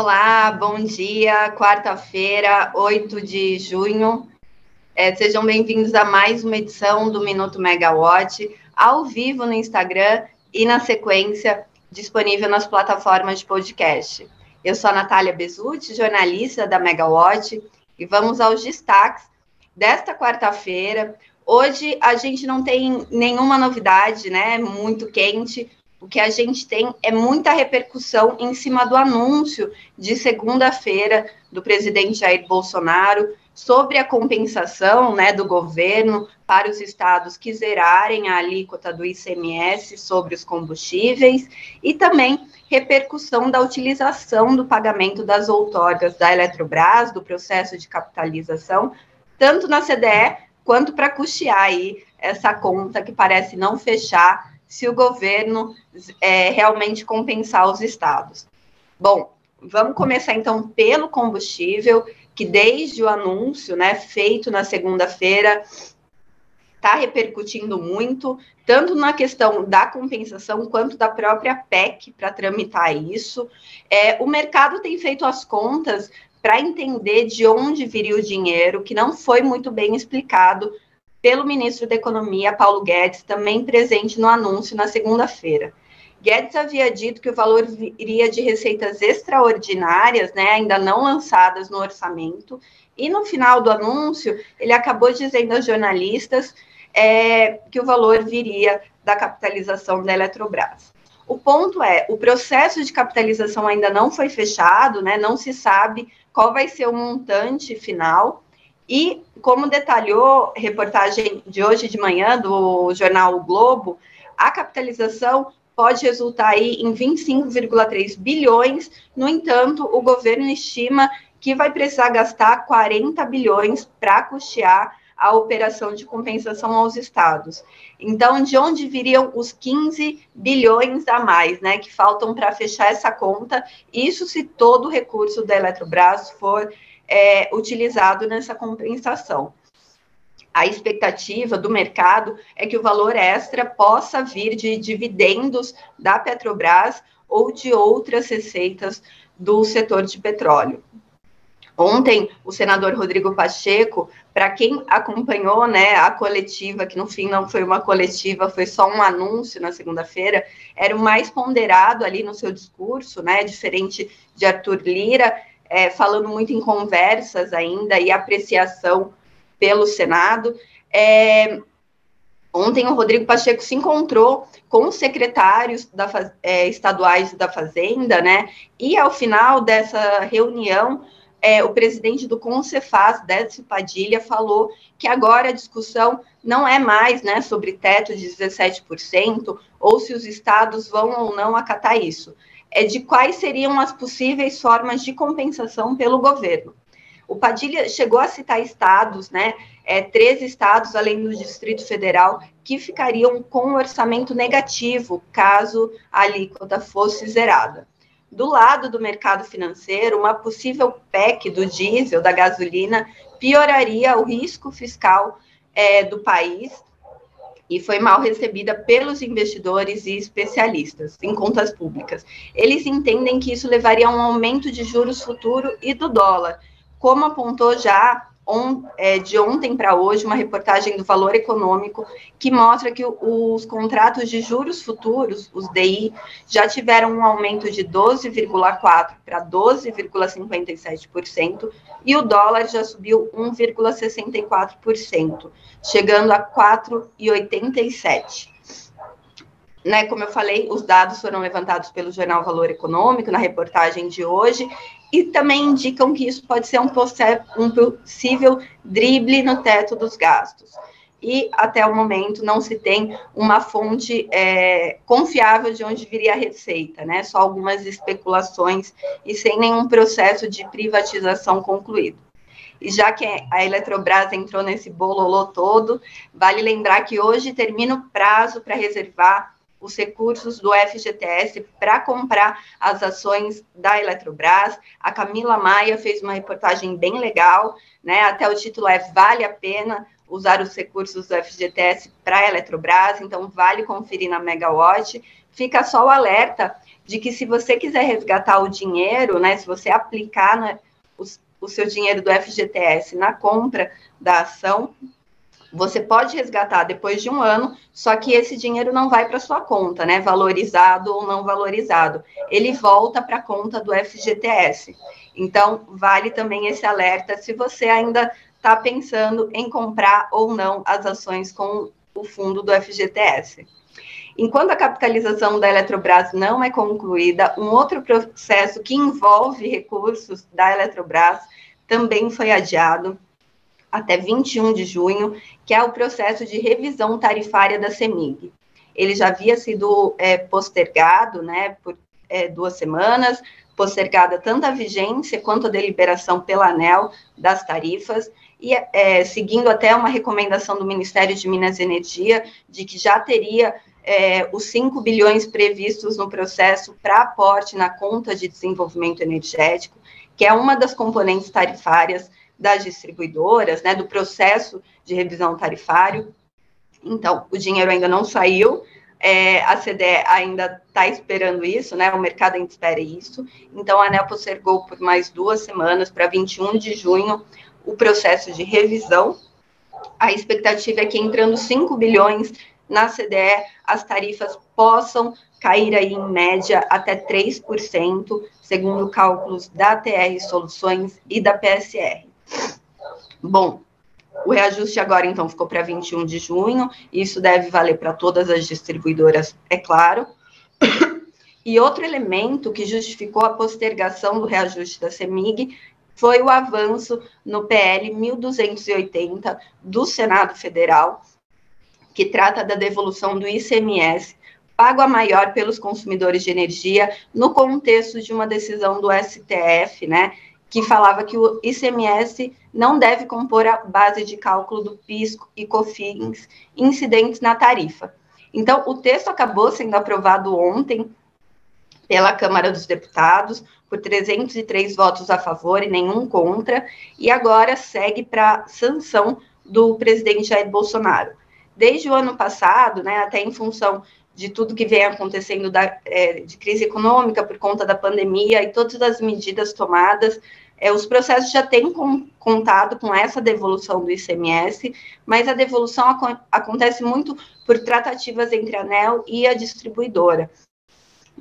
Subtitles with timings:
[0.00, 4.28] Olá, bom dia, quarta-feira, 8 de junho.
[4.94, 10.22] É, sejam bem-vindos a mais uma edição do Minuto Megawatt, ao vivo no Instagram
[10.54, 14.24] e na sequência disponível nas plataformas de podcast.
[14.62, 17.60] Eu sou a Natália Bezutti, jornalista da Megawatt,
[17.98, 19.24] e vamos aos destaques
[19.74, 21.16] desta quarta-feira.
[21.44, 24.58] Hoje a gente não tem nenhuma novidade, né?
[24.58, 25.68] Muito quente,
[26.00, 31.60] o que a gente tem é muita repercussão em cima do anúncio de segunda-feira do
[31.60, 38.36] presidente Jair Bolsonaro sobre a compensação né, do governo para os estados que zerarem a
[38.36, 41.48] alíquota do ICMS sobre os combustíveis
[41.82, 48.92] e também repercussão da utilização do pagamento das outorgas da Eletrobras, do processo de capitalização,
[49.36, 54.92] tanto na CDE quanto para custear aí essa conta que parece não fechar se o
[54.92, 55.74] governo
[56.20, 58.46] é, realmente compensar os estados.
[59.00, 65.64] Bom, vamos começar então pelo combustível, que desde o anúncio, né, feito na segunda-feira,
[66.76, 73.48] está repercutindo muito, tanto na questão da compensação quanto da própria PEC para tramitar isso.
[73.90, 78.94] É, o mercado tem feito as contas para entender de onde viria o dinheiro, que
[78.94, 80.72] não foi muito bem explicado
[81.20, 85.72] pelo ministro da Economia, Paulo Guedes, também presente no anúncio na segunda-feira.
[86.20, 87.66] Guedes havia dito que o valor
[87.98, 92.60] iria de receitas extraordinárias, né, ainda não lançadas no orçamento,
[92.96, 96.54] e no final do anúncio, ele acabou dizendo aos jornalistas
[96.92, 100.92] é, que o valor viria da capitalização da Eletrobras.
[101.26, 106.08] O ponto é, o processo de capitalização ainda não foi fechado, né, não se sabe
[106.32, 108.42] qual vai ser o montante final,
[108.88, 113.98] e, como detalhou reportagem de hoje de manhã do jornal o Globo,
[114.36, 118.90] a capitalização pode resultar aí em 25,3 bilhões.
[119.14, 125.94] No entanto, o governo estima que vai precisar gastar 40 bilhões para custear a operação
[125.94, 127.64] de compensação aos estados.
[127.98, 133.10] Então, de onde viriam os 15 bilhões a mais, né, que faltam para fechar essa
[133.10, 133.64] conta?
[133.92, 136.72] Isso se todo o recurso da Eletrobras for
[137.08, 139.52] é, utilizado nessa compensação.
[140.52, 147.02] A expectativa do mercado é que o valor extra possa vir de dividendos da Petrobras
[147.28, 149.02] ou de outras receitas
[149.38, 150.82] do setor de petróleo.
[151.80, 157.48] Ontem, o senador Rodrigo Pacheco, para quem acompanhou né, a coletiva, que no fim não
[157.48, 160.44] foi uma coletiva, foi só um anúncio na segunda-feira,
[160.74, 166.28] era o mais ponderado ali no seu discurso, né, diferente de Arthur Lira, é, falando
[166.28, 169.12] muito em conversas ainda e apreciação
[169.58, 170.54] pelo Senado.
[170.92, 171.60] É,
[172.52, 178.48] ontem o Rodrigo Pacheco se encontrou com os secretários da, é, estaduais da Fazenda, né?
[178.78, 181.04] E ao final dessa reunião,
[181.40, 187.22] é, o presidente do Concefaz, Décio Padilha, falou que agora a discussão não é mais
[187.22, 192.34] né, sobre teto de 17%, ou se os estados vão ou não acatar isso
[192.70, 196.74] é de quais seriam as possíveis formas de compensação pelo governo.
[197.26, 199.52] O Padilha chegou a citar estados, né?
[199.84, 206.22] É, três estados, além do Distrito Federal, que ficariam com um orçamento negativo caso a
[206.22, 207.86] alíquota fosse zerada.
[208.30, 213.08] Do lado do mercado financeiro, uma possível PEC do diesel, da gasolina,
[213.38, 215.38] pioraria o risco fiscal
[215.74, 216.72] é, do país
[217.68, 222.24] e foi mal recebida pelos investidores e especialistas em contas públicas.
[222.54, 226.60] Eles entendem que isso levaria a um aumento de juros futuro e do dólar,
[226.98, 232.06] como apontou já on, é, de ontem para hoje uma reportagem do Valor Econômico
[232.38, 236.14] que mostra que os contratos de juros futuros, os DI,
[236.46, 241.70] já tiveram um aumento de 12,4% para 12,57%
[242.06, 245.50] e o dólar já subiu 1,64%,
[245.84, 248.48] chegando a 4,87%.
[249.84, 254.24] Né, como eu falei, os dados foram levantados pelo jornal Valor Econômico na reportagem de
[254.24, 254.68] hoje
[255.12, 256.90] e também indicam que isso pode ser um,
[257.58, 260.70] um possível drible no teto dos gastos.
[261.20, 266.36] E até o momento não se tem uma fonte é, confiável de onde viria a
[266.36, 267.24] receita, né?
[267.24, 268.94] Só algumas especulações
[269.24, 272.18] e sem nenhum processo de privatização concluído.
[272.80, 276.00] E já que a Eletrobras entrou nesse bololô todo,
[276.32, 282.62] vale lembrar que hoje termina o prazo para reservar os recursos do FGTS para comprar
[282.80, 284.78] as ações da Eletrobras.
[284.98, 288.22] A Camila Maia fez uma reportagem bem legal, né?
[288.22, 293.20] Até o título é Vale a pena usar os recursos do FGTS para a Eletrobras,
[293.20, 295.22] então vale conferir na Megawatt.
[295.50, 299.90] fica só o alerta de que se você quiser resgatar o dinheiro, né, se você
[299.90, 300.78] aplicar né,
[301.16, 301.24] o,
[301.60, 303.90] o seu dinheiro do FGTS na compra
[304.20, 304.94] da ação,
[305.72, 309.60] você pode resgatar depois de um ano, só que esse dinheiro não vai para sua
[309.60, 310.20] conta, né?
[310.20, 312.22] Valorizado ou não valorizado.
[312.50, 314.96] Ele volta para a conta do FGTS.
[315.36, 321.06] Então, vale também esse alerta se você ainda está pensando em comprar ou não as
[321.06, 323.66] ações com o fundo do FGTS.
[324.36, 330.72] Enquanto a capitalização da Eletrobras não é concluída, um outro processo que envolve recursos da
[330.72, 331.40] Eletrobras
[331.86, 333.18] também foi adiado
[333.90, 338.52] até 21 de junho, que é o processo de revisão tarifária da CEMIG.
[338.94, 341.96] Ele já havia sido é, postergado né, por
[342.28, 343.40] é, duas semanas,
[343.76, 348.30] postergada tanto a vigência quanto a deliberação pela ANEL das tarifas,
[348.60, 353.20] e é, seguindo até uma recomendação do Ministério de Minas e Energia, de que já
[353.20, 359.96] teria é, os 5 bilhões previstos no processo para aporte na conta de desenvolvimento energético,
[360.36, 366.34] que é uma das componentes tarifárias das distribuidoras, né, do processo de revisão tarifário.
[367.02, 368.82] Então, o dinheiro ainda não saiu,
[369.20, 372.12] é, a CDE ainda está esperando isso, né?
[372.12, 373.44] O mercado ainda espera isso.
[373.74, 377.44] Então, a ANEL postergou por mais duas semanas, para 21 de junho,
[377.84, 379.36] o processo de revisão.
[380.18, 382.52] A expectativa é que entrando 5 bilhões
[382.88, 390.38] na CDE, as tarifas possam cair aí em média até 3%, segundo cálculos da TR
[390.40, 392.27] Soluções e da PSR.
[393.42, 393.82] Bom,
[394.46, 398.66] o reajuste agora, então, ficou para 21 de junho, isso deve valer para todas as
[398.66, 400.26] distribuidoras, é claro.
[401.64, 405.76] E outro elemento que justificou a postergação do reajuste da CEMIG
[406.14, 411.22] foi o avanço no PL 1280 do Senado Federal,
[412.14, 414.34] que trata da devolução do ICMS
[414.78, 420.32] pago a maior pelos consumidores de energia no contexto de uma decisão do STF, né,
[420.70, 425.66] que falava que o ICMS não deve compor a base de cálculo do PIS e
[425.66, 428.14] COFINS incidentes na tarifa.
[428.52, 431.10] Então, o texto acabou sendo aprovado ontem
[432.06, 436.86] pela Câmara dos Deputados, por 303 votos a favor e nenhum contra,
[437.18, 441.32] e agora segue para sanção do presidente Jair Bolsonaro.
[441.76, 444.02] Desde o ano passado, né, até em função
[444.38, 448.68] de tudo que vem acontecendo da, é, de crise econômica por conta da pandemia e
[448.68, 450.40] todas as medidas tomadas,
[450.78, 454.94] é, os processos já têm com, contado com essa devolução do ICMS,
[455.26, 457.36] mas a devolução ac acontece muito
[457.66, 460.48] por tratativas entre a ANEL e a distribuidora.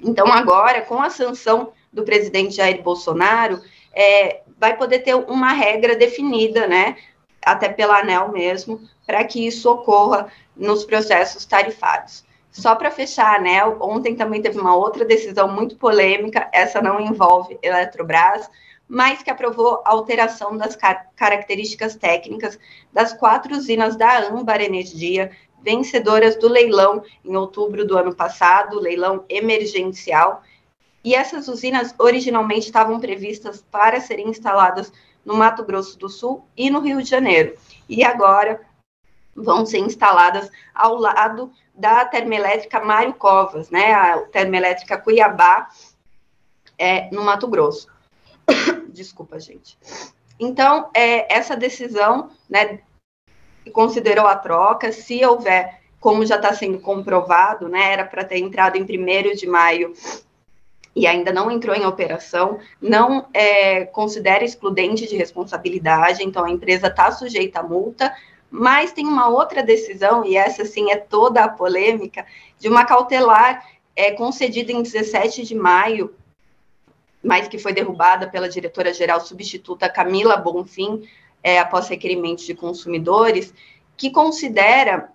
[0.04, 3.62] Então, agora, com a sanção do presidente Jair Bolsonaro,
[3.94, 6.98] é, vai poder ter uma regra definida, né,
[7.46, 12.26] até pela ANEL mesmo, para que isso ocorra nos processos tarifários.
[12.57, 17.56] Só para fechar ANEL, ontem também teve uma outra decisão muito polêmica, essa não envolve
[17.62, 18.50] Eletrobras,
[18.88, 22.57] mas que aprovou a alteração das car características técnicas
[22.92, 25.30] das quatro usinas da Âmbar Energia,
[25.62, 30.42] vencedoras do leilão em outubro do ano passado, leilão emergencial.
[31.04, 34.92] E essas usinas originalmente estavam previstas para serem instaladas
[35.24, 37.56] no Mato Grosso do Sul e no Rio de Janeiro.
[37.88, 38.62] E agora
[39.38, 45.69] vão ser instaladas ao lado da termoelétrica Mário Covas, né, a termoelétrica Cuiabá,
[46.78, 47.88] é, no Mato Grosso.
[48.90, 49.78] Desculpa, gente.
[50.40, 52.80] Então, é, essa decisão, né,
[53.71, 58.76] considerou a troca, se houver, como já está sendo comprovado, né, era para ter entrado
[58.76, 59.94] em 1 de maio
[60.95, 66.88] e ainda não entrou em operação, não é, considera excludente de responsabilidade, então a empresa
[66.88, 68.12] está sujeita à multa,
[68.49, 72.25] mas tem uma outra decisão, e essa sim é toda a polêmica,
[72.59, 76.16] de uma cautelar é, concedida em 17 de maio,
[77.23, 81.04] mas que foi derrubada pela diretora-geral substituta Camila Bonfim,
[81.44, 83.54] é, após requerimentos de consumidores,
[83.95, 85.11] que considera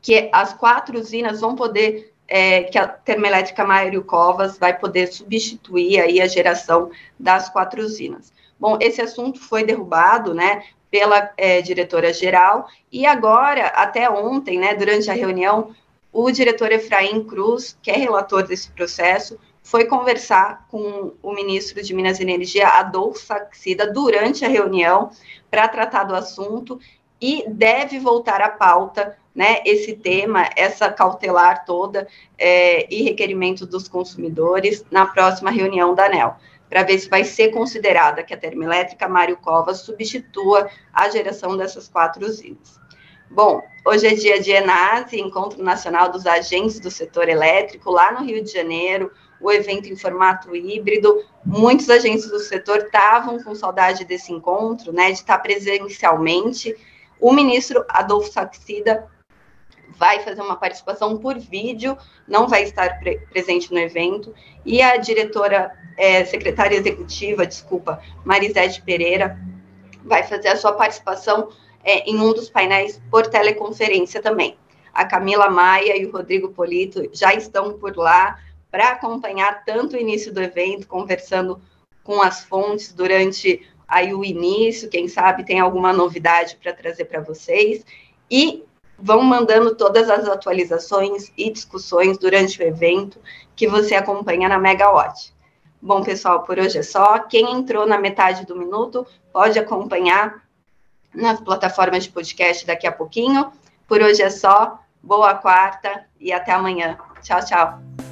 [0.00, 6.00] que as quatro usinas vão poder, é, que a termoelétrica Mário Covas vai poder substituir
[6.00, 8.32] aí a geração das quatro usinas.
[8.58, 15.10] Bom, esse assunto foi derrubado, né, pela é, diretora-geral, e agora, até ontem, né, durante
[15.10, 15.74] a reunião,
[16.12, 21.94] o diretor Efraim Cruz, que é relator desse processo, foi conversar com o ministro de
[21.94, 25.10] Minas e Energia, Adolfo Saxida, durante a reunião,
[25.50, 26.80] para tratar do assunto,
[27.20, 33.86] e deve voltar à pauta né, esse tema, essa cautelar toda é, e requerimento dos
[33.86, 36.36] consumidores na próxima reunião da ANEL
[36.68, 41.88] para ver se vai ser considerada que a termoelétrica Mário Covas substitua a geração dessas
[41.88, 42.78] quatro usinas.
[43.30, 48.24] Bom, hoje é dia de ENASE, Encontro Nacional dos Agentes do Setor Elétrico, lá no
[48.24, 51.22] Rio de Janeiro, o evento em formato híbrido.
[51.44, 56.74] Muitos agentes do setor estavam com saudade desse encontro, né, de estar presencialmente.
[57.20, 59.06] O ministro Adolfo Saxida
[59.98, 64.32] vai fazer uma participação por vídeo, não vai estar pre presente no evento,
[64.64, 69.38] e a diretora, é, secretária executiva, desculpa, Marisete Pereira,
[70.04, 71.48] vai fazer a sua participação
[71.82, 74.56] é, em um dos painéis por teleconferência também.
[74.94, 78.38] A Camila Maia e o Rodrigo Polito já estão por lá
[78.70, 81.60] para acompanhar tanto o início do evento, conversando
[82.04, 87.20] com as fontes durante aí o início, quem sabe tem alguma novidade para trazer para
[87.20, 87.84] vocês,
[88.30, 88.62] e
[88.98, 93.20] vão mandando todas as atualizações e discussões durante o evento
[93.54, 95.32] que você acompanha na Megawatt.
[95.80, 97.20] Bom, pessoal, por hoje é só.
[97.20, 100.42] Quem entrou na metade do minuto pode acompanhar
[101.14, 103.52] nas plataformas de podcast daqui a pouquinho.
[103.86, 104.80] Por hoje é só.
[105.00, 106.98] Boa quarta e até amanhã.
[107.22, 108.07] Tchau, tchau.